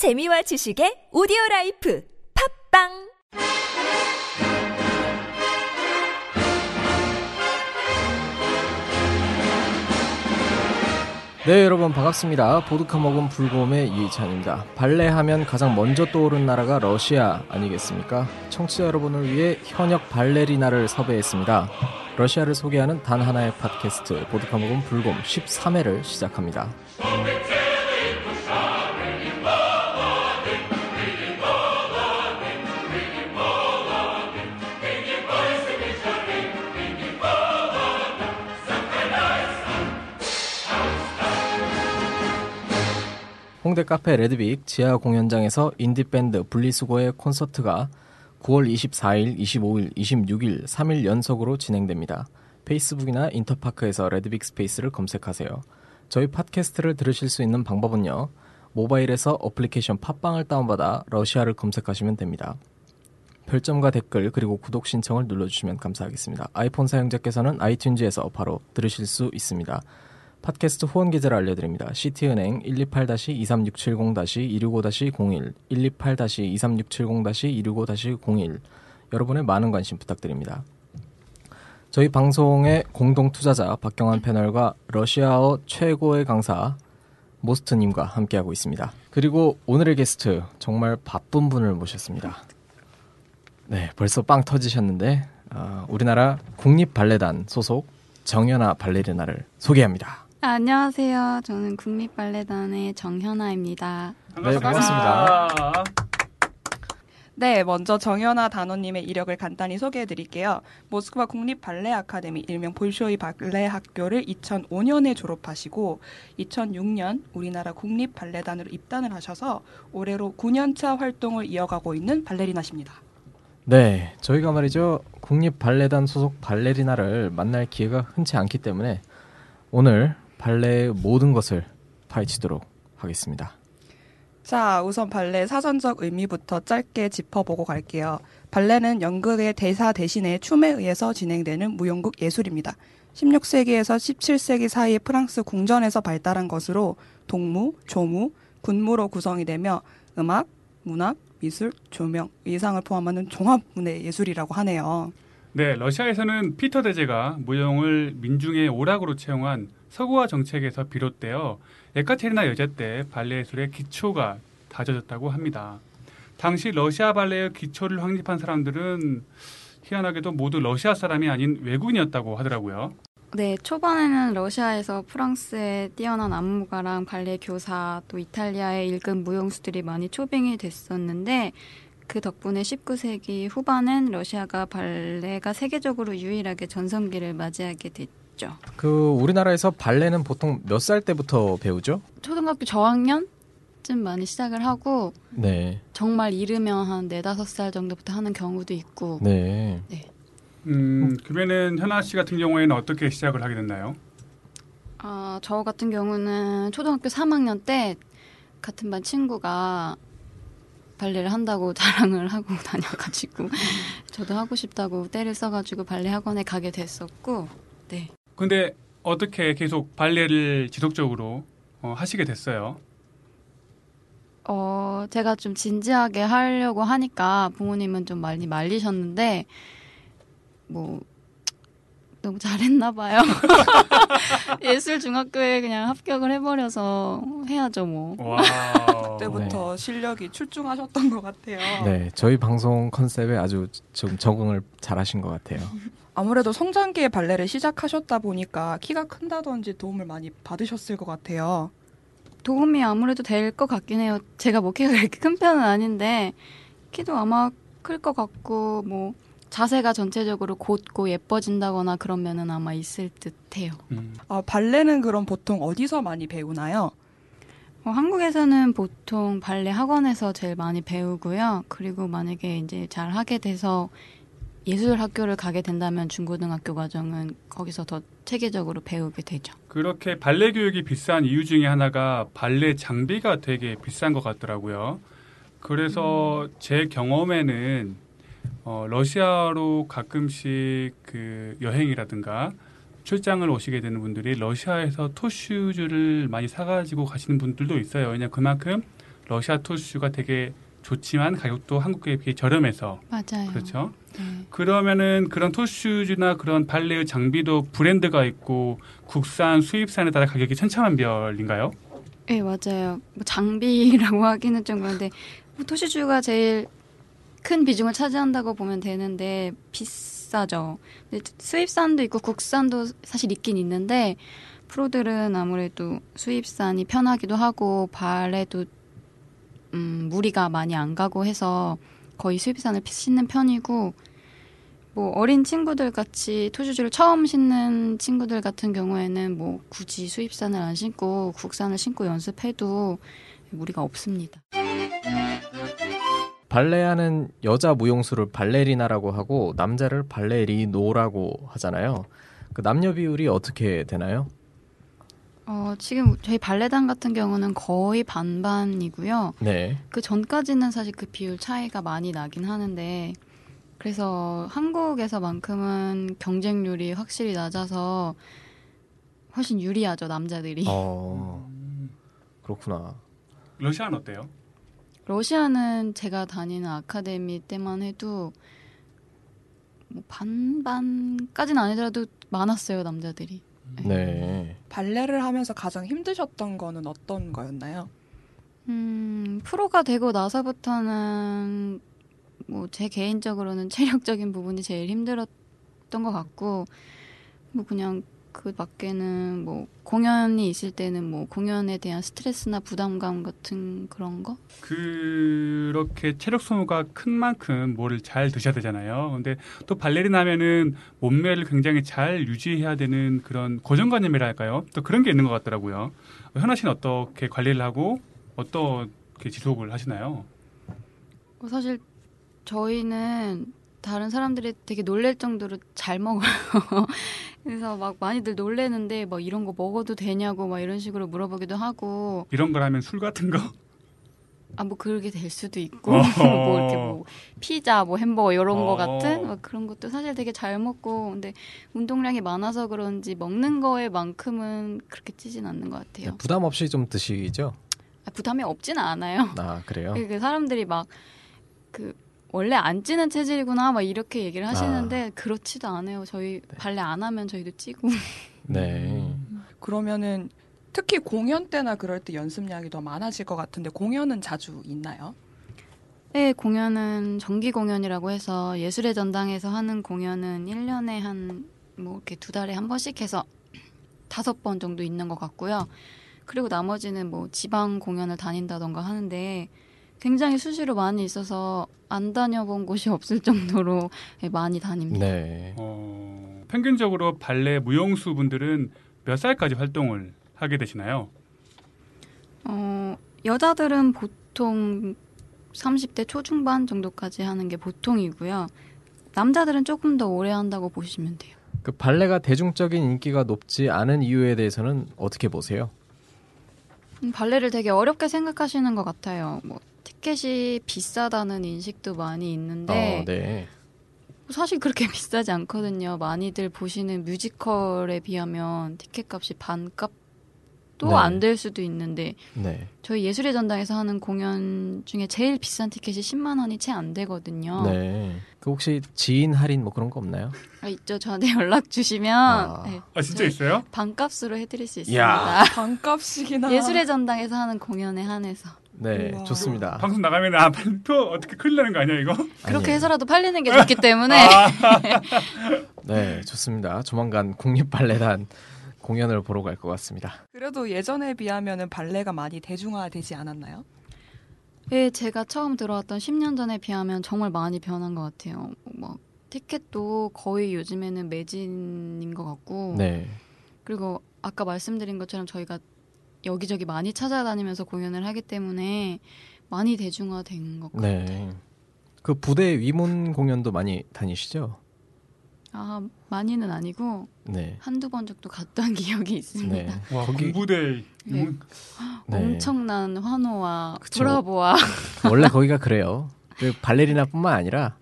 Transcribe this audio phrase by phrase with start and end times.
[0.00, 2.02] 재미와 지식의 오디오 라이프
[2.72, 2.88] 팟빵
[11.44, 12.64] 네 여러분 반갑습니다.
[12.64, 14.64] 보드카 먹은 불곰의 이찬입니다.
[14.74, 18.26] 발레하면 가장 먼저 떠오른 나라가 러시아 아니겠습니까?
[18.48, 21.68] 청취자 여러분을 위해 현역 발레리나를 섭외했습니다.
[22.16, 26.70] 러시아를 소개하는 단 하나의 팟캐스트 보드카 먹은 불곰 13회를 시작합니다.
[43.70, 47.88] 홍대 카페 레드빅 지하 공연장에서 인디밴드 분리수거의 콘서트가
[48.42, 52.26] 9월 24일, 25일, 26일 3일 연속으로 진행됩니다.
[52.64, 55.48] 페이스북이나 인터파크에서 레드빅 스페이스를 검색하세요.
[56.08, 58.30] 저희 팟캐스트를 들으실 수 있는 방법은요.
[58.72, 62.56] 모바일에서 어플리케이션 팟빵을 다운받아 러시아를 검색하시면 됩니다.
[63.46, 66.48] 별점과 댓글 그리고 구독 신청을 눌러주시면 감사하겠습니다.
[66.54, 69.80] 아이폰 사용자께서는 아이튠즈에서 바로 들으실 수 있습니다.
[70.42, 71.92] 팟캐스트 후원 계좌를 알려드립니다.
[71.92, 78.60] 시티은행 128-23670-265-01 128-23670-265-01
[79.12, 80.64] 여러분의 많은 관심 부탁드립니다.
[81.90, 86.78] 저희 방송의 공동 투자자 박경환 패널과 러시아어 최고의 강사
[87.40, 88.92] 모스트님과 함께하고 있습니다.
[89.10, 92.44] 그리고 오늘의 게스트 정말 바쁜 분을 모셨습니다.
[93.66, 97.88] 네, 벌써 빵 터지셨는데 어, 우리나라 국립 발레단 소속
[98.24, 100.26] 정연아 발레리나를 소개합니다.
[100.42, 101.42] 안녕하세요.
[101.44, 104.14] 저는 국립발레단의 정현아입니다.
[104.36, 105.84] 네, 반갑습니다.
[107.34, 110.62] 네, 먼저 정연아 단원님의 이력을 간단히 소개해 드릴게요.
[110.88, 116.00] 모스크바 국립 발레 아카데미 일명 볼쇼이 발레 학교를 2005년에 졸업하시고
[116.38, 119.60] 2006년 우리나라 국립 발레단으로 입단을 하셔서
[119.92, 122.94] 올해로 9년차 활동을 이어가고 있는 발레리나십니다.
[123.66, 125.00] 네, 저희가 말이죠.
[125.20, 129.02] 국립 발레단 소속 발레리나를 만날 기회가 흔치 않기 때문에
[129.70, 131.64] 오늘 발레의 모든 것을
[132.08, 132.64] 파헤치도록
[132.96, 133.52] 하겠습니다.
[134.42, 138.18] 자, 우선 발레 사전적 의미부터 짧게 짚어보고 갈게요.
[138.50, 142.74] 발레는 연극의 대사 대신에 춤에 의해서 진행되는 무용극 예술입니다.
[143.14, 146.96] 16세기에서 17세기 사이에 프랑스 궁전에서 발달한 것으로
[147.26, 149.82] 동무, 조무, 군무로 구성이 되며
[150.18, 150.48] 음악,
[150.82, 155.12] 문학, 미술, 조명, 의상을 포함하는 종합 문해 예술이라고 하네요.
[155.52, 161.58] 네, 러시아에서는 피터 대제가 무용을 민중의 오락으로 채용한 서구화 정책에서 비롯되어
[161.96, 165.78] 에카테리나 여제 때 발레 예술의 기초가 다져졌다고 합니다.
[166.36, 169.24] 당시 러시아 발레의 기초를 확립한 사람들은
[169.82, 172.94] 희한하게도 모두 러시아 사람이 아닌 외국인이었다고 하더라고요.
[173.32, 181.52] 네, 초반에는 러시아에서 프랑스의 뛰어난 안무가랑 발레 교사, 또 이탈리아의 일급 무용수들이 많이 초빙이 됐었는데
[182.06, 188.19] 그 덕분에 19세기 후반엔 러시아가 발레가 세계적으로 유일하게 전성기를 맞이하게 됐죠.
[188.76, 192.00] 그 우리나라에서 발레는 보통 몇 살 때부터 배우죠?
[192.22, 193.26] 초등학교 저학년
[193.82, 195.80] 쯤 많이 시작을 하고 네.
[195.92, 199.80] 정말 이르면 한 네다섯 살 정도부터 하는 경우도 있고 네.
[200.66, 203.96] 음, 그러면은 현아 씨 같은 경우에는 어떻게 시작을 하게 됐나요?
[204.98, 207.96] 아, 저 같은 경우는 초등학교 3학년 때
[208.60, 209.96] 같은 반 친구가
[210.98, 213.48] 발레를 한다고 자랑을 하고 다녀가지고
[214.10, 217.48] 저도 하고 싶다고 때를 써가지고 발레 학원에 가게 됐었고
[217.88, 218.10] 네.
[218.40, 221.44] 근데 어떻게 계속 발레를 지속적으로
[221.82, 222.80] 어, 하시게 됐어요?
[224.48, 229.44] 어, 제가 좀 진지하게 하려고 하니까 부모님은 좀 많이 말리셨는데
[230.68, 231.02] 뭐
[232.22, 233.22] 너무 잘했나 봐요.
[234.62, 238.16] 예술 중학교에 그냥 합격을 해버려서 해야죠 뭐.
[239.18, 241.58] 그때부터 실력이 출중하셨던 것 같아요.
[241.84, 245.60] 네, 저희 방송 컨셉에 아주 좀 적응을 잘하신 것 같아요.
[246.14, 251.70] 아무래도 성장기에 발레를 시작하셨다 보니까 키가 큰다든지 도움을 많이 받으셨을 것 같아요.
[252.42, 254.18] 도움이 아무래도 될 것 같긴 해요.
[254.38, 256.32] 제가 뭐 키가 그렇게 큰 편은 아닌데
[256.90, 257.50] 키도 아마
[257.82, 259.14] 클 것 같고 뭐
[259.50, 263.72] 자세가 전체적으로 곧고 예뻐진다거나 그런 면은 아마 있을 듯해요.
[263.90, 264.14] 음.
[264.28, 266.92] 아, 발레는 그럼 보통 어디서 많이 배우나요?
[267.84, 271.64] 어, 한국에서는 보통 발레 학원에서 제일 많이 배우고요.
[271.68, 273.88] 그리고 만약에 이제 잘 하게 돼서
[274.66, 279.54] 예술 학교를 가게 된다면 중고등학교 과정은 거기서 더 체계적으로 배우게 되죠.
[279.68, 285.00] 그렇게 발레 교육이 비싼 이유 중에 하나가 발레 장비가 되게 비싼 것 같더라고요.
[285.60, 287.96] 그래서 제 경험에는
[288.64, 292.52] 어, 러시아로 가끔씩 그 여행이라든가
[293.04, 298.08] 출장을 오시게 되는 분들이 러시아에서 토슈즈를 많이 사가지고 가시는 분들도 있어요.
[298.10, 298.82] 왜냐 그만큼
[299.28, 300.52] 러시아 토슈가 되게
[300.82, 303.50] 좋지만 가격도 한국에 비해 저렴해서 맞아요.
[303.50, 303.92] 그렇죠.
[304.18, 304.46] 네.
[304.50, 311.70] 그러면은 그런 토슈즈나 그런 발레의 장비도 브랜드가 있고 국산 수입산에 따라 가격이 천차만별인가요?
[312.26, 313.00] 네, 맞아요.
[313.14, 315.10] 뭐 장비라고 하기는 좀 그런데
[315.56, 316.66] 뭐 토시주가 제일
[317.42, 320.78] 큰 비중을 차지한다고 보면 되는데 비싸죠.
[321.10, 324.16] 근데 수입산도 있고 국산도 사실 있긴 있는데
[324.68, 328.64] 프로들은 아무래도 수입산이 편하기도 하고 발에도
[329.74, 331.78] 음, 무리가 많이 안 가고 해서
[332.18, 333.94] 거의 수입산을 신는 편이고
[334.92, 341.32] 뭐 어린 친구들 같이 토슈즈를 처음 신는 친구들 같은 경우에는 뭐 굳이 수입산을 안 신고
[341.36, 342.98] 국산을 신고 연습해도
[343.50, 344.40] 무리가 없습니다.
[346.50, 352.04] 발레하는 여자 무용수를 발레리나라고 하고 남자를 발레리노라고 하잖아요.
[352.52, 354.26] 그 남녀 비율이 어떻게 되나요?
[355.46, 359.34] 어, 지금 저희 발레단 같은 경우는 거의 반반이고요.
[359.40, 359.78] 네.
[359.90, 363.12] 그 전까지는 사실 그 비율 차이가 많이 나긴 하는데
[363.78, 368.16] 그래서 한국에서만큼은 경쟁률이 확실히 낮아서
[369.36, 370.64] 훨씬 유리하죠 남자들이.
[370.66, 371.48] 어,
[372.42, 372.96] 그렇구나.
[373.58, 374.39] 러시아는 어때요?
[375.10, 378.32] 러시아는 제가 다니는 아카데미 때만 해도
[379.88, 383.42] 뭐 반반까지는 아니더라도 많았어요 남자들이.
[383.84, 384.56] 네.
[384.68, 387.88] 발레를 하면서 가장 힘드셨던 거는 어떤 거였나요?
[388.68, 391.80] 음, 프로가 되고 나서부터는
[392.46, 396.66] 뭐 제 개인적으로는 체력적인 부분이 제일 힘들었던 것 같고
[397.50, 404.22] 뭐 그냥 그 밖에는 뭐 공연이 있을 때는 뭐 공연에 대한 스트레스나 부담감 같은 그런
[404.22, 404.36] 거?
[404.60, 409.10] 그렇게 체력 소모가 큰 만큼 뭐를 잘 드셔야 되잖아요.
[409.12, 409.36] 근데
[409.66, 414.66] 또 발레리나 하면은 몸매를 굉장히 잘 유지해야 되는 그런 고정관념이랄까요?
[414.74, 415.90] 또 그런 게 있는 것 같더라고요.
[416.34, 418.00] 현아 씨는 어떻게 관리를 하고
[418.36, 420.24] 어떻게 지속을 하시나요?
[421.38, 421.78] 뭐 사실
[422.44, 423.46] 저희는
[423.80, 426.20] 다른 사람들이 되게 놀랄 정도로 잘 먹어요.
[427.42, 432.52] 그래서 막 많이들 놀래는데 막 이런 거 먹어도 되냐고 막 이런 식으로 물어보기도 하고 이런
[432.52, 433.38] 걸 하면 술 같은 거?
[434.56, 435.92] 아 뭐 그렇게 될 수도 있고.
[436.18, 437.04] 뭐 이렇게 뭐
[437.40, 438.76] 피자 뭐 햄버거 이런 거 어.
[438.76, 441.32] 같은 막 그런 것도 사실 되게 잘 먹고 근데
[441.72, 446.16] 운동량이 많아서 그런지 먹는 거에 만큼은 그렇게 찌진 않는 것 같아요.
[446.18, 447.54] 부담 없이 좀 드시죠?
[448.04, 449.30] 아, 부담이 없지는 않아요.
[449.38, 449.94] 아, 그래요?
[450.08, 451.94] 그 사람들이 막그
[452.32, 456.04] 원래 안 찌는 체질이구나 막 이렇게 얘기를 하시는데 그렇지도 않아요.
[456.06, 457.88] 저희 발레 안 하면 저희도 찌고
[458.44, 459.14] 네.
[459.58, 460.30] 그러면은
[460.72, 465.14] 특히 공연 때나 그럴 때 연습량이 더 많아질 것 같은데 공연은 자주 있나요?
[466.12, 472.52] 네, 공연은 정기 공연이라고 해서 예술의 전당에서 하는 공연은 1년에 한 뭐 이렇게 두 달에
[472.52, 473.24] 한 번씩 해서
[474.08, 475.66] 다섯 번 정도 있는 것 같고요.
[476.24, 479.48] 그리고 나머지는 뭐 지방 공연을 다닌다던가 하는데
[480.00, 483.90] 굉장히 수시로 많이 있어서 안 다녀본 곳이 없을 정도로
[484.22, 485.04] 예, 많이 다닙니다.
[485.06, 485.54] 네.
[485.58, 488.70] 어, 평균적으로 발레 무용수 분들은
[489.04, 491.10] 몇 살까지 활동을 하게 되시나요?
[492.44, 494.94] 어, 여자들은 보통
[495.52, 498.46] 30대 초중반 정도까지 하는 게 보통이고요.
[499.14, 501.36] 남자들은 조금 더 오래 한다고 보시면 돼요.
[501.62, 505.70] 그 발레가 대중적인 인기가 높지 않은 이유에 대해서는 어떻게 보세요?
[507.02, 509.40] 음, 발레를 되게 어렵게 생각하시는 것 같아요.
[509.44, 509.58] 뭐
[510.00, 513.46] 티켓이 비싸다는 인식도 많이 있는데 어, 네.
[514.30, 515.98] 사실 그렇게 비싸지 않거든요.
[515.98, 520.94] 많이들 보시는 뮤지컬에 비하면 티켓 값이 반값도 네.
[520.94, 522.66] 안될 수도 있는데 네.
[522.80, 527.62] 저희 예술의 전당에서 하는 공연 중에 제일 비싼 티켓이 10만 원이 채 안 되거든요.
[527.70, 528.16] 네.
[528.38, 530.32] 그 혹시 지인 할인 뭐 그런 거 없나요?
[530.62, 530.98] 아, 있죠.
[530.98, 532.62] 저한테 연락 주시면 아.
[532.64, 533.64] 네, 아 진짜 있어요?
[533.70, 535.02] 반값으로 해드릴 수 있습니다.
[535.04, 535.44] 이야.
[535.52, 538.48] 반값씩이나 예술의 전당에서 하는 공연에 한해서
[538.82, 539.24] 네, 우와.
[539.24, 539.76] 좋습니다.
[539.78, 542.16] 방송 나가면 아표 어떻게 큰일 나는 거 아니야 이거?
[542.44, 542.72] 그렇게.
[542.72, 544.16] 해서라도 팔리는 게 좋기 때문에
[545.84, 546.82] 네, 좋습니다.
[546.82, 548.26] 조만간 국립발레단
[548.80, 550.14] 공연을 보러 갈 것 같습니다.
[550.32, 553.64] 그래도 예전에 비하면은 발레가 많이 대중화되지 않았나요?
[554.72, 558.50] 예, 제가 처음 들어왔던 10년 전에 비하면 정말 많이 변한 것 같아요.
[558.78, 558.96] 뭐
[559.28, 563.08] 티켓도 거의 요즘에는 매진인 것 같고 네.
[563.64, 565.58] 그리고 아까 말씀드린 것처럼 저희가
[566.24, 569.00] 여기저기 많이 찾아다니면서 공연을 하기 때문에
[569.48, 571.04] 많이 대중화된 것 같아요.
[571.04, 571.30] 네.
[572.02, 574.56] 그 부대 위문 공연도 많이 다니시죠?
[575.52, 577.56] 아 많이는 아니고 네.
[577.58, 579.54] 한두 번 정도 갔던 기억이 있습니다.
[579.54, 579.68] 네.
[579.92, 581.22] 와 거기 공부대 네.
[581.24, 581.40] 음,
[582.06, 582.16] 네.
[582.16, 584.00] 엄청난 환호와 그쵸.
[584.00, 584.54] 브라보와
[585.10, 586.08] 원래 거기가 그래요.
[586.36, 587.76] 그 발레리나뿐만 아니라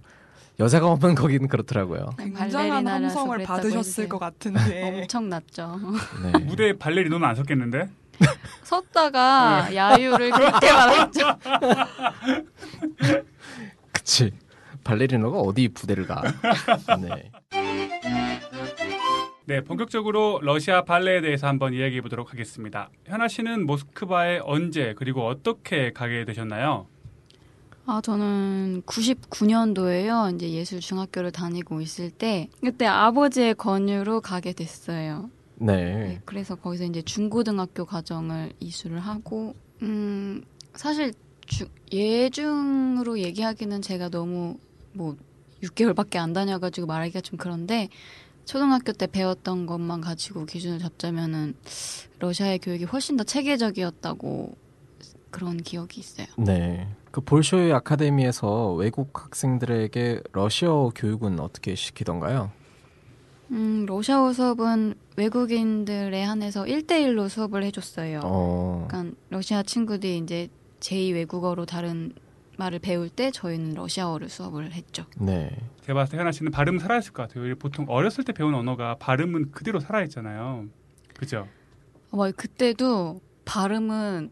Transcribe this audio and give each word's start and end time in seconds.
여자가 0.59 0.89
오면 0.89 1.15
거기는 1.15 1.47
그렇더라고요. 1.47 2.07
굉장한 2.17 2.49
발레리나라서 2.49 3.21
함성을 3.21 3.39
받으셨을. 3.45 4.09
것 4.09 4.19
같은데 4.19 5.01
엄청났죠. 5.03 5.79
네. 6.23 6.39
무대에 6.45 6.73
발레리노는 6.79 7.29
안 7.29 7.37
섰겠는데? 7.37 7.89
섰다가 8.63 9.75
야유를 9.75 10.31
그렇게 10.31 10.73
말했죠. 10.73 11.21
그치. 13.93 14.33
발레리노가 14.85 15.39
어디 15.41 15.69
부대를 15.69 16.07
가? 16.07 16.23
네. 17.01 17.31
네, 19.45 19.63
본격적으로 19.63 20.41
러시아 20.43 20.83
발레에 20.85 21.21
대해서 21.23 21.47
한번 21.47 21.73
이야기해 21.73 22.01
보도록 22.03 22.33
하겠습니다. 22.33 22.91
현아 23.07 23.29
씨는 23.29 23.67
모스크바에 23.67 24.41
언제 24.45 24.95
그리고 24.97 25.27
어떻게 25.27 25.93
가게 25.93 26.25
되셨나요? 26.25 26.87
아, 27.87 28.03
저는 28.03 28.83
99년도에요. 28.85 30.35
이제 30.35 30.51
예술 30.51 30.81
중학교를 30.81 31.33
다니고 31.33 31.81
있을 31.81 32.11
때 32.11 32.51
그때 32.61 32.85
아버지의 32.85 33.55
권유로 33.55 34.21
가게 34.21 34.53
됐어요. 34.53 35.31
네. 35.61 35.75
네, 35.75 36.21
그래서 36.25 36.55
거기서 36.55 36.85
이제 36.85 37.03
중고등학교 37.03 37.85
과정을 37.85 38.53
이수를 38.61 39.01
하고 39.01 39.55
음, 39.83 40.43
사실 40.75 41.13
주, 41.47 41.67
예중으로 41.93 43.19
얘기하기는 43.21 43.83
제가 43.83 44.09
너무 44.09 44.59
뭐 44.93 45.17
6개월밖에 45.63 46.17
안 46.17 46.33
다녀가지고 46.33 46.87
말하기가 46.87 47.21
좀 47.21 47.39
그런데 47.39 47.89
초등학교 48.45 48.93
때 48.93 49.07
배웠던 49.07 49.67
것만 49.67 50.01
가지고 50.01 50.47
기준을 50.47 50.79
잡자면은 50.79 51.55
러시아의 52.19 52.61
교육이 52.61 52.85
훨씬 52.85 53.17
더 53.17 53.25
체계적이었다고 53.25 54.57
그런 55.31 55.59
기억이 55.59 56.01
있어요. 56.01 56.27
네. 56.39 56.89
그 57.11 57.21
볼쇼이 57.21 57.73
아카데미에서 57.73 58.73
외국 58.75 59.25
학생들에게 59.25 60.23
러시아어 60.33 60.93
교육은 60.95 61.41
어떻게 61.41 61.75
시키던가요? 61.75 62.51
음, 63.51 63.87
러시아어 63.87 64.33
수업은 64.33 64.95
외국인들에 65.17 66.23
한해서 66.23 66.65
1대1로 66.65 67.29
수업을 67.29 67.63
해줬어요. 67.65 68.21
어. 68.25 68.87
그러니까 68.89 69.17
러시아 69.31 69.63
친구들이 69.63 70.19
이제 70.19 70.49
제2 70.81 71.15
외국어로 71.15 71.67
다른 71.67 72.13
말을 72.57 72.81
배울 72.81 73.09
때 73.09 73.31
저희는 73.31 73.75
러시아어를 73.75 74.29
수업을 74.29 74.73
했죠. 74.73 75.05
네. 75.19 75.51
제가 75.83 76.01
봤을 76.01 76.13
때 76.13 76.19
현아 76.19 76.33
씨는 76.33 76.53
발음 76.53 76.79
살아있을 76.79 77.13
것 77.13 77.29
같아요. 77.29 77.55
보통 77.57 77.87
어렸을 77.89 78.25
때 78.25 78.33
배운 78.33 78.55
언어가 78.55 78.97
발음은 78.97 79.53
그대로 79.53 79.81
살아있잖아요. 79.81 80.67
그죠? 81.17 81.49
뭐 82.11 82.31
그때도 82.37 83.21
발음은 83.45 84.31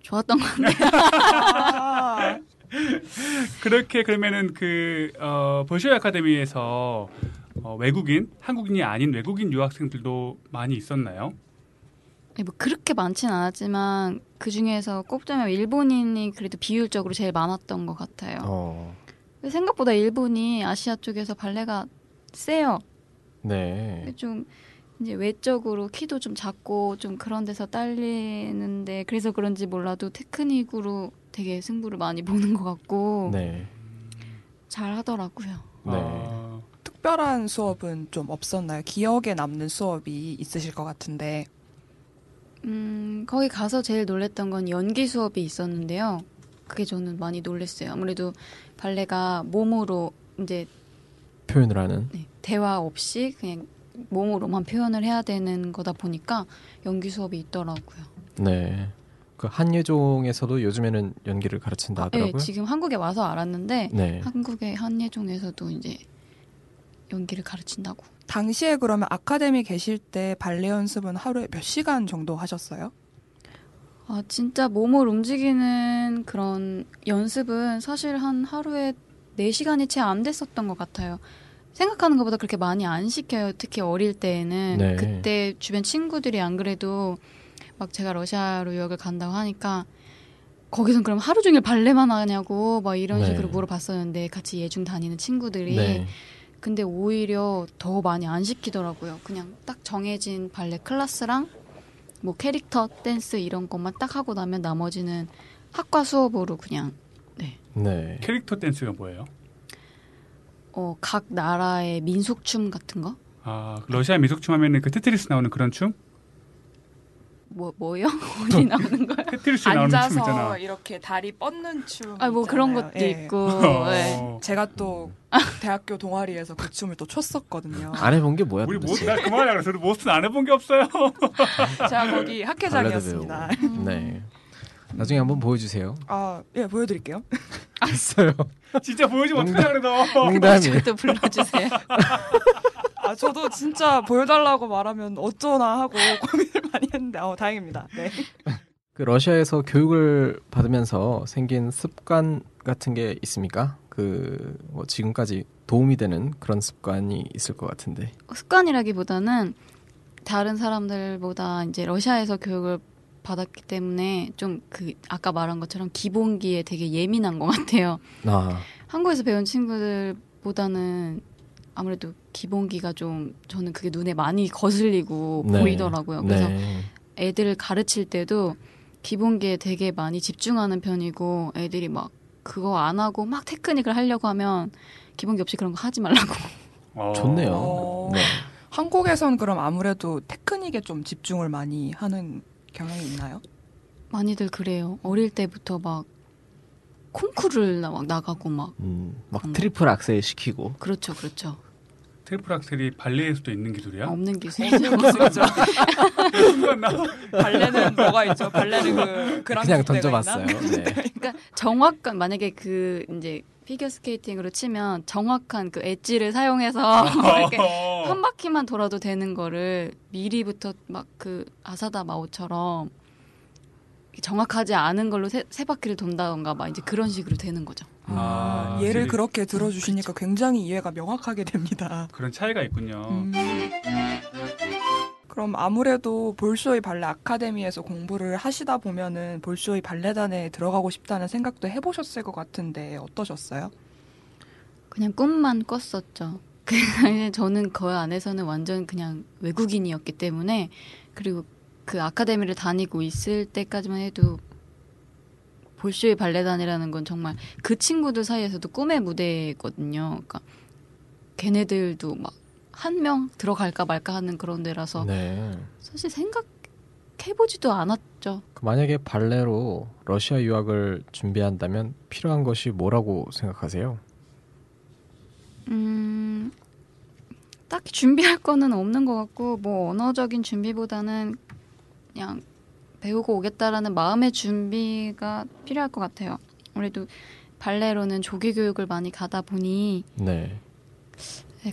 좋았던 0.00 0.38
것 0.38 0.44
같아요. 0.46 0.90
아, 0.92 2.38
그렇게 3.62 4.02
그러면은 4.02 4.54
그 4.54 5.12
어, 5.18 5.64
볼쇼이 5.68 5.92
아카데미에서 5.94 7.08
어, 7.62 7.76
외국인, 7.76 8.30
한국인이 8.40 8.82
아닌 8.82 9.12
외국인 9.12 9.52
유학생들도 9.52 10.38
많이 10.50 10.76
있었나요? 10.76 11.34
아니, 12.34 12.44
뭐 12.44 12.54
그렇게 12.56 12.94
많진 12.94 13.28
않았지만 13.28 14.20
그 14.38 14.50
중에서 14.50 15.02
꼽자면 15.02 15.50
일본인이 15.50 16.32
그래도 16.32 16.56
비율적으로 16.58 17.12
제일 17.12 17.32
많았던 17.32 17.86
것 17.86 17.94
같아요. 17.94 18.38
어. 18.44 18.96
생각보다 19.48 19.92
일본이 19.92 20.64
아시아 20.64 20.96
쪽에서 20.96 21.34
발레가 21.34 21.86
세요. 22.32 22.78
네. 23.42 24.12
좀 24.16 24.44
이제 25.00 25.14
외적으로 25.14 25.88
키도 25.88 26.18
좀 26.18 26.34
작고 26.34 26.96
좀 26.96 27.16
그런 27.16 27.44
데서 27.44 27.66
딸리는데 27.66 29.04
그래서 29.04 29.32
그런지 29.32 29.66
몰라도 29.66 30.10
테크닉으로 30.10 31.10
되게 31.32 31.60
승부를 31.60 31.96
많이 31.96 32.22
보는 32.22 32.54
것 32.54 32.64
같고 32.64 33.30
네. 33.32 33.66
잘 34.68 34.94
하더라고요. 34.94 35.48
네. 35.84 35.92
어, 35.94 36.39
특별한 37.00 37.48
수업은 37.48 38.08
좀 38.10 38.28
없었나요? 38.28 38.82
기억에 38.84 39.32
남는 39.34 39.68
수업이 39.68 40.34
있으실 40.34 40.74
것 40.74 40.84
같은데. 40.84 41.46
음, 42.64 43.24
거기 43.26 43.48
가서 43.48 43.80
제일 43.80 44.04
놀랬던 44.04 44.50
건 44.50 44.68
연기 44.68 45.06
수업이 45.06 45.42
있었는데요. 45.42 46.20
그게 46.68 46.84
저는 46.84 47.18
많이 47.18 47.40
놀랬어요. 47.40 47.92
아무래도 47.92 48.34
발레가 48.76 49.44
몸으로 49.46 50.12
이제 50.38 50.66
표현을 51.46 51.78
하는. 51.78 52.08
네, 52.12 52.26
대화 52.42 52.78
없이 52.78 53.34
그냥 53.40 53.66
몸으로만 54.10 54.64
표현을 54.64 55.02
해야 55.02 55.22
되는 55.22 55.72
거다 55.72 55.92
보니까 55.92 56.44
연기 56.84 57.08
수업이 57.08 57.38
있더라고요. 57.38 58.04
네. 58.40 58.88
그 59.38 59.48
한예종에서도 59.50 60.62
요즘에는 60.62 61.14
연기를 61.26 61.60
가르친다 61.60 62.10
네, 62.10 62.18
하더라고요. 62.18 62.42
지금 62.42 62.64
한국에 62.64 62.96
와서 62.96 63.24
알았는데 63.24 63.88
네. 63.90 64.20
한국의 64.22 64.74
한예종에서도 64.74 65.70
이제 65.70 65.96
연기를 67.12 67.44
가르친다고. 67.44 68.04
당시에 68.26 68.76
그러면 68.76 69.08
아카데미 69.10 69.62
계실 69.62 69.98
때 69.98 70.36
발레 70.38 70.68
연습은 70.68 71.16
하루에 71.16 71.48
몇 71.50 71.62
시간 71.62 72.06
정도 72.06 72.36
하셨어요? 72.36 72.92
아, 74.06 74.22
진짜 74.28 74.68
몸을 74.68 75.08
움직이는 75.08 76.24
그런 76.26 76.84
연습은 77.06 77.80
사실 77.80 78.16
한 78.16 78.44
하루에 78.44 78.92
4시간이 79.36 79.88
채 79.88 80.00
안 80.00 80.22
됐었던 80.22 80.66
것 80.68 80.76
같아요. 80.76 81.18
생각하는 81.72 82.18
것보다 82.18 82.36
그렇게 82.36 82.56
많이 82.56 82.84
안 82.86 83.08
시켜요. 83.08 83.52
특히 83.56 83.80
어릴 83.80 84.12
때에는. 84.14 84.76
네. 84.78 84.96
그때 84.96 85.54
주변 85.60 85.82
친구들이 85.82 86.40
안 86.40 86.56
그래도 86.56 87.16
막 87.78 87.92
제가 87.92 88.12
러시아로 88.12 88.74
유학을 88.74 88.96
간다고 88.96 89.32
하니까 89.32 89.86
거기선 90.70 91.02
그럼 91.02 91.18
하루 91.18 91.40
종일 91.42 91.60
발레만 91.60 92.10
하냐고 92.10 92.80
막 92.80 92.96
이런 92.96 93.20
네. 93.20 93.26
식으로 93.26 93.48
물어봤었는데 93.48 94.28
같이 94.28 94.60
예중 94.60 94.84
다니는 94.84 95.16
친구들이 95.18 95.76
네. 95.76 96.06
근데 96.60 96.82
오히려 96.82 97.66
더 97.78 98.02
많이 98.02 98.26
안 98.26 98.44
시키더라고요. 98.44 99.20
그냥 99.24 99.56
딱 99.64 99.82
정해진 99.84 100.50
발레 100.50 100.78
클래스랑 100.78 101.48
뭐 102.20 102.34
캐릭터 102.36 102.88
댄스 103.02 103.36
이런 103.36 103.68
것만 103.68 103.94
딱 103.98 104.16
하고 104.16 104.34
나면 104.34 104.60
나머지는 104.60 105.26
학과 105.72 106.04
수업으로 106.04 106.56
그냥 106.56 106.92
네. 107.74 108.18
캐릭터 108.22 108.56
댄스가 108.56 108.92
뭐예요? 108.92 109.24
어, 110.72 110.96
각 111.00 111.24
나라의 111.28 112.00
민속 112.00 112.44
춤 112.44 112.70
같은 112.70 113.02
거? 113.02 113.16
아, 113.42 113.82
러시아 113.88 114.18
민속춤 114.18 114.54
하면은 114.54 114.80
그 114.80 114.90
테트리스 114.90 115.28
나오는 115.30 115.48
그런 115.50 115.70
춤? 115.70 115.94
뭐 117.52 117.72
뭐요? 117.76 118.06
어디 118.44 118.64
나오는 118.66 119.06
거요? 119.06 119.26
테트리스 119.26 119.68
나오는 119.68 119.90
춤 119.90 119.98
있잖아. 120.18 120.30
앉아서 120.40 120.58
이렇게 120.58 121.00
다리 121.00 121.32
뻗는 121.32 121.84
춤. 121.86 122.16
아 122.20 122.25
뭐 122.25 122.44
그런. 122.46 122.74
것도 122.74 122.92
예. 123.00 123.10
있고. 123.10 123.48
어. 123.48 123.90
네. 123.90 124.38
제가 124.42 124.68
또 124.76 125.10
대학교 125.60 125.98
동아리에서 125.98 126.54
그 126.54 126.70
춤을 126.70 126.94
또 126.96 127.06
췄었거든요. 127.06 127.92
안 127.96 128.14
해본 128.14 128.36
게 128.36 128.44
뭐야 128.44 128.66
우리 128.68 128.78
모, 128.78 128.86
도대체? 128.86 129.06
나 129.06 129.16
그만하라 129.16 129.52
그래서 129.54 129.70
우리 129.70 129.78
모스는 129.80 130.14
안 130.14 130.24
해본 130.24 130.44
게 130.44 130.52
없어요. 130.52 130.86
제가 131.88 132.10
거기 132.12 132.42
학회장이었습니다. 132.44 133.48
네. 133.84 134.22
나중에 134.92 135.18
한번 135.18 135.38
보여주세요. 135.40 135.94
아, 136.08 136.42
예, 136.56 136.66
보여드릴게요. 136.66 137.22
알았어요. 137.80 138.32
진짜 138.82 139.06
보여주면 139.06 139.42
어떡하냐 139.48 139.68
그래 139.68 139.80
너. 139.80 140.04
농담이. 140.30 140.82
또 140.82 140.94
불러주세요. 140.96 141.68
아, 143.10 143.14
저도 143.14 143.48
진짜 143.48 144.00
보여달라고 144.02 144.68
말하면 144.68 145.18
어쩌나 145.18 145.80
하고 145.80 145.98
고민을 146.30 146.52
많이 146.72 146.88
했는데, 146.94 147.18
어, 147.18 147.34
다행입니다. 147.36 147.88
네. 147.96 148.10
그 148.94 149.02
러시아에서 149.02 149.62
교육을 149.62 150.40
받으면서 150.50 151.24
생긴 151.26 151.70
습관 151.70 152.42
같은 152.64 152.94
게 152.94 153.16
있습니까? 153.22 153.76
그 153.88 154.56
뭐 154.72 154.84
지금까지 154.86 155.44
도움이 155.66 155.96
되는 155.96 156.32
그런 156.38 156.60
습관이 156.60 157.24
있을 157.34 157.56
것 157.56 157.66
같은데. 157.66 158.12
습관이라기보다는 158.32 159.54
다른 160.24 160.56
사람들보다 160.56 161.64
이제 161.64 161.84
러시아에서 161.86 162.36
교육을 162.36 162.78
받았기 163.22 163.62
때문에 163.62 164.30
좀 164.36 164.60
그 164.70 164.92
아까 165.08 165.32
말한 165.32 165.58
것처럼 165.60 165.90
기본기에 165.92 166.62
되게 166.62 166.90
예민한 166.92 167.38
것 167.38 167.46
같아요. 167.46 167.98
아, 168.26 168.58
한국에서 168.86 169.22
배운 169.24 169.44
친구들보다는 169.44 171.20
아무래도 171.74 172.12
기본기가 172.32 172.92
좀 172.92 173.34
저는 173.48 173.72
그게 173.72 173.90
눈에 173.92 174.14
많이 174.14 174.48
거슬리고 174.48 175.44
네. 175.46 175.60
보이더라고요. 175.60 176.22
그래서 176.22 176.48
네. 176.48 176.80
애들을 177.18 177.54
가르칠 177.56 178.04
때도 178.04 178.56
기본기에 179.02 179.56
되게 179.56 179.90
많이 179.90 180.20
집중하는 180.20 180.80
편이고 180.80 181.52
애들이 181.56 181.88
막 181.88 182.10
그거 182.42 182.78
안 182.78 183.00
하고 183.00 183.24
막 183.24 183.44
테크닉을 183.44 183.94
하려고 183.96 184.28
하면 184.28 184.70
기본기 185.16 185.42
없이 185.42 185.56
그런 185.56 185.72
거 185.72 185.80
하지 185.80 186.00
말라고. 186.00 186.34
어. 186.94 187.12
좋네요. 187.14 187.50
어. 187.52 188.10
네. 188.12 188.20
한국에선 188.70 189.36
그럼 189.36 189.58
아무래도 189.58 190.20
테크닉에 190.20 190.80
좀 190.82 191.04
집중을 191.04 191.48
많이 191.48 191.92
하는 191.92 192.42
경향이 192.72 193.04
있나요? 193.06 193.40
많이들 194.10 194.48
그래요. 194.48 194.98
어릴 195.02 195.30
때부터 195.30 195.78
막 195.78 196.04
콩쿠르를 197.12 197.80
나, 197.80 197.90
막 197.90 198.06
나가고 198.06 198.48
막 198.48 198.74
음, 198.80 199.20
막 199.30 199.44
음. 199.44 199.52
트리플 199.52 199.88
악셀 199.88 200.22
시키고. 200.22 200.74
그렇죠, 200.78 201.14
그렇죠. 201.14 201.56
트리플 202.30 202.52
악셀이 202.52 202.92
발레에서도 202.92 203.50
있는 203.50 203.72
기술이야? 203.72 204.06
없는 204.06 204.38
기술이죠. 204.38 204.78
그렇죠. 204.96 205.40
순간 206.52 206.80
나. 206.80 206.90
발레는 207.32 207.96
뭐가 207.96 208.24
있죠? 208.26 208.48
발레는 208.50 208.94
그 208.94 209.42
grand 209.42 209.64
그냥 209.64 209.84
던져봤어요. 209.84 210.46
있나? 210.46 210.60
네. 210.60 210.82
그러니까 210.92 211.32
정확한 211.56 212.16
만약에 212.18 212.50
그 212.50 213.04
이제 213.18 213.42
피겨 213.64 213.88
스케이팅으로 213.88 214.50
치면 214.50 215.02
정확한 215.06 215.72
그 215.72 215.80
엣지를 215.82 216.30
사용해서 216.30 217.04
이렇게 217.40 217.56
한 217.56 218.22
바퀴만 218.22 218.66
돌아도 218.66 218.98
되는 219.00 219.34
거를 219.34 219.92
미리부터 220.10 220.72
막 220.86 221.06
그 221.18 221.44
아사다 221.64 222.04
마오처럼 222.04 222.88
정확하지 224.22 224.74
않은 224.74 225.10
걸로 225.10 225.28
세, 225.28 225.44
세 225.50 225.64
바퀴를 225.64 225.96
돈다던가 225.96 226.54
막 226.54 226.68
이제 226.68 226.80
그런 226.84 227.08
식으로 227.10 227.36
되는 227.36 227.64
거죠. 227.64 227.86
아, 228.12 228.76
아, 228.78 228.82
예를 228.82 229.06
그렇게 229.06 229.44
들어주시니까 229.44 230.12
굉장히 230.16 230.62
이해가 230.62 230.90
명확하게 230.90 231.44
됩니다. 231.44 232.08
그런 232.12 232.32
차이가 232.32 232.62
있군요. 232.62 233.02
음. 233.10 233.32
그럼 235.28 235.54
아무래도 235.56 236.34
볼쇼이 236.36 236.80
발레 236.80 237.06
아카데미에서 237.06 237.82
공부를 237.82 238.36
하시다 238.36 238.78
보면은 238.78 239.40
볼쇼이 239.42 239.80
발레단에 239.80 240.50
들어가고 240.50 240.90
싶다는 240.90 241.28
생각도 241.28 241.68
해보셨을 241.68 242.22
것 242.22 242.32
같은데 242.32 242.96
어떠셨어요? 242.96 243.70
그냥 244.88 245.12
꿈만 245.12 245.64
꿨었죠. 245.64 246.40
그냥 246.66 247.32
저는 247.32 247.70
그 247.70 247.88
안에서는 247.88 248.44
완전 248.44 248.86
그냥 248.86 249.24
외국인이었기 249.40 250.12
때문에 250.12 250.68
그리고 251.14 251.44
그 251.84 252.02
아카데미를 252.02 252.54
다니고 252.54 253.02
있을 253.02 253.46
때까지만 253.46 254.00
해도 254.00 254.38
볼쇼이 255.80 256.14
발레단이라는 256.14 256.90
건 256.90 257.04
정말 257.04 257.36
그 257.62 257.76
친구들 257.76 258.22
사이에서도 258.24 258.68
꿈의 258.68 259.00
무대거든요. 259.00 260.10
그러니까 260.10 260.40
걔네들도 261.36 262.14
막 262.16 262.32
한 262.72 263.02
명 263.02 263.28
들어갈까 263.36 263.84
말까 263.84 264.14
하는 264.14 264.38
그런 264.38 264.62
데라서 264.62 265.04
네. 265.04 265.52
사실 265.80 266.08
생각해보지도 266.08 267.72
않았죠. 267.72 268.40
그 268.54 268.64
만약에 268.64 268.96
발레로 268.98 269.86
러시아 270.06 270.40
유학을 270.40 271.02
준비한다면 271.12 271.92
필요한 272.08 272.42
것이 272.42 272.70
뭐라고 272.70 273.28
생각하세요? 273.32 273.98
음, 275.68 276.50
딱히 277.68 277.92
준비할 277.92 278.38
거는 278.38 278.72
없는 278.72 279.04
것 279.04 279.14
같고, 279.14 279.58
뭐, 279.58 279.90
언어적인 279.90 280.42
준비보다는 280.42 281.36
그냥 282.14 282.40
배우고 283.00 283.36
오겠다라는 283.38 283.94
마음의 283.94 284.32
준비가 284.32 285.44
필요할 285.64 285.90
것 285.90 286.00
같아요. 286.00 286.38
아무래도 286.74 287.06
발레로는 287.58 288.22
조기 288.22 288.52
교육을 288.54 288.86
많이 288.86 289.10
가다 289.10 289.42
보니, 289.42 290.04
네. 290.16 290.58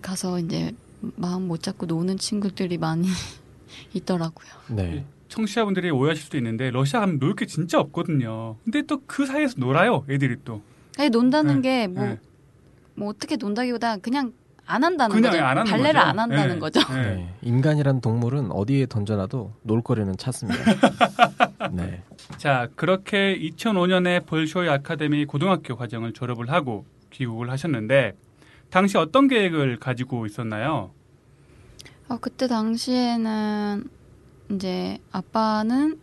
가서 0.01 0.39
이제 0.39 0.73
마음 1.15 1.47
못 1.47 1.61
잡고 1.61 1.85
노는 1.85 2.17
친구들이 2.17 2.77
많이 2.77 3.07
있더라고요. 3.93 4.47
네. 4.75 5.05
청취자분들이 5.29 5.89
오해하실 5.91 6.23
수도 6.23 6.37
있는데 6.37 6.71
러시아 6.71 7.01
가면 7.01 7.19
놀 7.19 7.35
게 7.35 7.45
진짜 7.45 7.79
없거든요. 7.79 8.55
근데 8.63 8.81
또 8.83 9.01
그 9.05 9.25
사이에서 9.25 9.55
놀아요, 9.57 10.05
애들이 10.09 10.37
또. 10.43 10.61
아니, 10.97 11.09
논다는 11.09 11.61
네, 11.61 11.61
게 11.61 11.87
뭐, 11.87 12.03
네. 12.05 12.19
뭐 12.95 13.09
어떻게 13.09 13.35
논다기보다 13.35 13.97
그냥 13.97 14.33
안 14.67 14.83
한다는 14.83 15.15
그냥 15.15 15.31
거죠. 15.31 15.43
안 15.43 15.57
하는 15.57 15.71
발레를 15.71 15.93
거죠. 15.93 16.07
안 16.07 16.19
한다는 16.19 16.53
네. 16.55 16.59
거죠. 16.59 16.79
네. 16.93 17.15
네. 17.15 17.33
인간이란 17.41 18.01
동물은 18.01 18.51
어디에 18.51 18.85
던져놔도 18.85 19.53
놀거리는 19.63 20.15
찾습니다. 20.17 20.59
네. 21.71 22.03
자, 22.37 22.67
그렇게 22.75 23.37
2005년에 23.39 24.25
볼쇼이 24.25 24.69
아카데미 24.69 25.25
고등학교 25.25 25.75
과정을 25.77 26.13
졸업을 26.13 26.51
하고 26.51 26.85
귀국을 27.11 27.49
하셨는데 27.49 28.13
당시 28.69 28.97
어떤 28.97 29.29
계획을 29.29 29.77
가지고 29.77 30.25
있었나요? 30.25 30.91
어, 32.09 32.17
그때 32.19 32.47
당시에는 32.47 33.85
이제 34.51 34.97
아빠는 35.11 35.97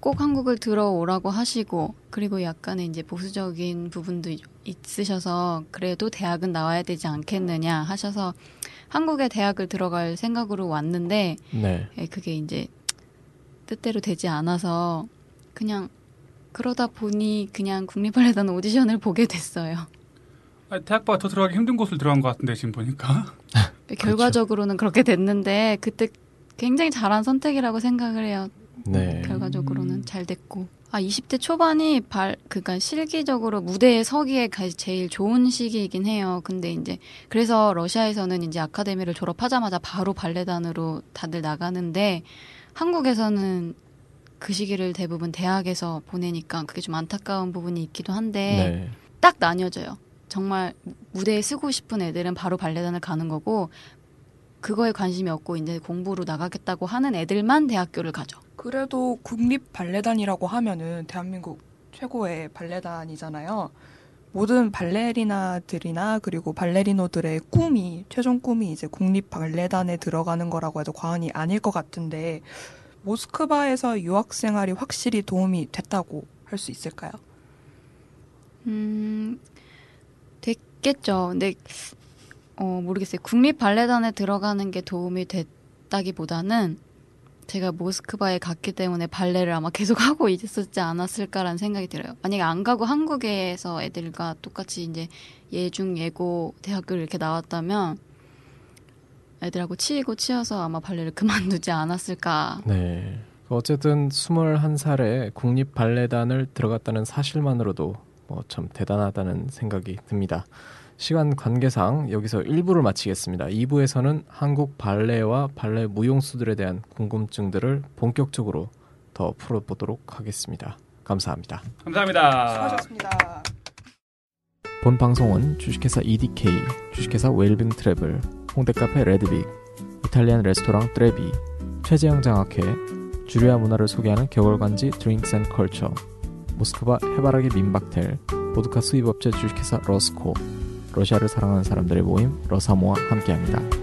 꼭 0.00 0.20
한국을 0.20 0.56
들어오라고 0.56 1.28
하시고 1.28 1.94
그리고 2.08 2.42
약간의 2.42 2.86
이제 2.86 3.02
보수적인 3.02 3.90
부분도 3.90 4.30
있으셔서 4.64 5.64
그래도 5.70 6.08
대학은 6.08 6.52
나와야 6.52 6.82
되지 6.82 7.06
않겠느냐 7.06 7.82
하셔서 7.82 8.32
한국에 8.88 9.28
대학을 9.28 9.68
들어갈 9.68 10.16
생각으로 10.16 10.68
왔는데 10.68 11.36
네. 11.52 11.88
예, 11.98 12.06
그게 12.06 12.34
이제 12.34 12.66
뜻대로 13.66 14.00
되지 14.00 14.26
않아서 14.26 15.06
그냥 15.54 15.88
그러다 16.52 16.88
보니 16.88 17.50
그냥 17.52 17.86
국립발레단 17.86 18.48
오디션을 18.48 18.98
보게 18.98 19.26
됐어요. 19.26 19.76
아, 20.70 20.78
대학보다 20.80 21.18
더 21.18 21.28
들어가기 21.28 21.56
힘든 21.56 21.76
곳을 21.76 21.98
들어간 21.98 22.20
것 22.20 22.28
같은데 22.28 22.54
지금 22.54 22.72
보니까. 22.72 23.34
결과적으로는 23.98 24.76
그렇게 24.76 25.02
됐는데 25.02 25.78
그때 25.80 26.08
굉장히 26.56 26.90
잘한 26.90 27.22
선택이라고 27.22 27.80
생각을 27.80 28.24
해요. 28.24 28.48
네. 28.86 29.22
결과적으로는 29.26 30.04
잘 30.04 30.24
됐고. 30.24 30.66
아, 30.92 31.00
20대 31.00 31.40
초반이 31.40 32.00
발, 32.00 32.36
그니까 32.48 32.78
실기적으로 32.80 33.60
무대에 33.60 34.02
서기에 34.02 34.48
가- 34.48 34.68
제일 34.68 35.08
좋은 35.08 35.48
시기이긴 35.48 36.04
해요. 36.06 36.40
근데 36.42 36.72
이제, 36.72 36.98
그래서 37.28 37.72
러시아에서는 37.74 38.42
이제 38.42 38.58
아카데미를 38.58 39.14
졸업하자마자 39.14 39.78
바로 39.78 40.12
발레단으로 40.12 41.02
다들 41.12 41.42
나가는데, 41.42 42.22
한국에서는 42.72 43.74
그 44.40 44.52
시기를 44.52 44.92
대부분 44.92 45.30
대학에서 45.30 46.02
보내니까 46.06 46.64
그게 46.64 46.80
좀 46.80 46.94
안타까운 46.96 47.52
부분이 47.52 47.80
있기도 47.84 48.12
한데, 48.12 48.40
네. 48.40 48.90
딱 49.20 49.36
나뉘어져요. 49.38 49.96
정말 50.28 50.72
무대에 51.12 51.40
쓰고 51.42 51.70
싶은 51.70 52.02
애들은 52.02 52.34
바로 52.34 52.56
발레단을 52.56 52.98
가는 53.00 53.28
거고, 53.28 53.68
그거에 54.60 54.92
관심이 54.92 55.30
없고 55.30 55.56
이제 55.56 55.78
공부로 55.78 56.24
나가겠다고 56.24 56.86
하는 56.86 57.14
애들만 57.14 57.66
대학교를 57.66 58.12
가죠. 58.12 58.40
그래도 58.60 59.18
국립 59.22 59.72
발레단이라고 59.72 60.46
하면은 60.46 61.04
대한민국 61.06 61.62
최고의 61.92 62.50
발레단이잖아요. 62.50 63.70
모든 64.32 64.70
발레리나들이나 64.70 66.18
그리고 66.20 66.52
발레리노들의 66.52 67.40
꿈이 67.50 68.04
최종 68.10 68.38
꿈이 68.40 68.70
이제 68.72 68.86
국립 68.86 69.30
발레단에 69.30 69.96
들어가는 69.96 70.50
거라고 70.50 70.80
해도 70.80 70.92
과언이 70.92 71.30
아닐 71.32 71.58
것 71.58 71.70
같은데 71.70 72.42
모스크바에서 73.02 74.02
유학 74.02 74.34
생활이 74.34 74.72
확실히 74.72 75.22
도움이 75.22 75.68
됐다고 75.72 76.24
할 76.44 76.58
수 76.58 76.70
있을까요? 76.70 77.12
음, 78.66 79.40
됐겠죠. 80.40 81.28
근데, 81.30 81.54
어, 82.56 82.80
모르겠어요. 82.82 83.20
국립 83.22 83.58
발레단에 83.58 84.12
들어가는 84.12 84.70
게 84.70 84.80
도움이 84.82 85.26
됐다기보다는 85.26 86.78
제가 87.50 87.72
모스크바에 87.72 88.38
갔기 88.38 88.70
때문에 88.70 89.08
발레를 89.08 89.52
아마 89.52 89.70
계속 89.70 89.98
하고 90.06 90.28
있었지 90.28 90.78
않았을까라는 90.78 91.58
생각이 91.58 91.88
들어요. 91.88 92.14
만약에 92.22 92.42
안 92.42 92.62
가고 92.62 92.84
한국에서 92.84 93.82
애들과 93.82 94.36
똑같이 94.40 94.84
이제 94.84 95.08
예중, 95.52 95.98
예고, 95.98 96.54
대학교를 96.62 97.02
이렇게 97.02 97.18
나왔다면 97.18 97.98
애들하고 99.42 99.74
치이고 99.74 100.14
치여서 100.14 100.62
아마 100.62 100.78
발레를 100.78 101.10
그만두지 101.10 101.72
않았을까. 101.72 102.60
네. 102.66 103.18
어쨌든 103.48 104.10
21살에 104.10 105.34
국립 105.34 105.74
발레단을 105.74 106.46
들어갔다는 106.54 107.04
사실만으로도 107.04 107.96
뭐 108.28 108.44
참 108.46 108.68
대단하다는 108.72 109.48
생각이 109.50 109.96
듭니다. 110.06 110.46
시간 111.00 111.34
관계상 111.34 112.10
여기서 112.12 112.40
1부를 112.40 112.82
마치겠습니다. 112.82 113.46
2부에서는 113.46 114.22
한국 114.28 114.76
발레와 114.76 115.48
발레 115.54 115.86
무용수들에 115.86 116.56
대한 116.56 116.82
궁금증들을 116.90 117.84
본격적으로 117.96 118.68
더 119.14 119.32
풀어보도록 119.38 120.18
하겠습니다. 120.18 120.76
감사합니다. 121.02 121.62
감사합니다. 121.84 122.48
수고하셨습니다. 122.48 123.42
본 124.82 124.98
방송은 124.98 125.58
주식회사 125.58 126.02
EDK, 126.04 126.52
주식회사 126.92 127.30
웰빙 127.30 127.70
트래블, 127.70 128.20
홍대카페 128.54 129.02
레드빅, 129.04 129.46
이탈리안 130.04 130.42
레스토랑 130.42 130.92
트레비, 130.92 131.32
최재형 131.82 132.20
장학회, 132.20 132.60
주류와 133.26 133.56
문화를 133.56 133.88
소개하는 133.88 134.28
격월간지 134.28 134.90
Drinks 134.90 135.34
and 135.34 135.42
Culture, 135.44 135.94
모스크바 136.56 136.98
해바라기 137.02 137.48
민박텔, 137.54 138.18
보드카 138.54 138.82
수입업체 138.82 139.30
주식회사 139.30 139.80
러스코, 139.86 140.34
러시아를 140.94 141.28
사랑하는 141.28 141.62
사람들의 141.64 142.02
모임 142.02 142.32
러사모와 142.48 142.96
함께합니다. 143.08 143.79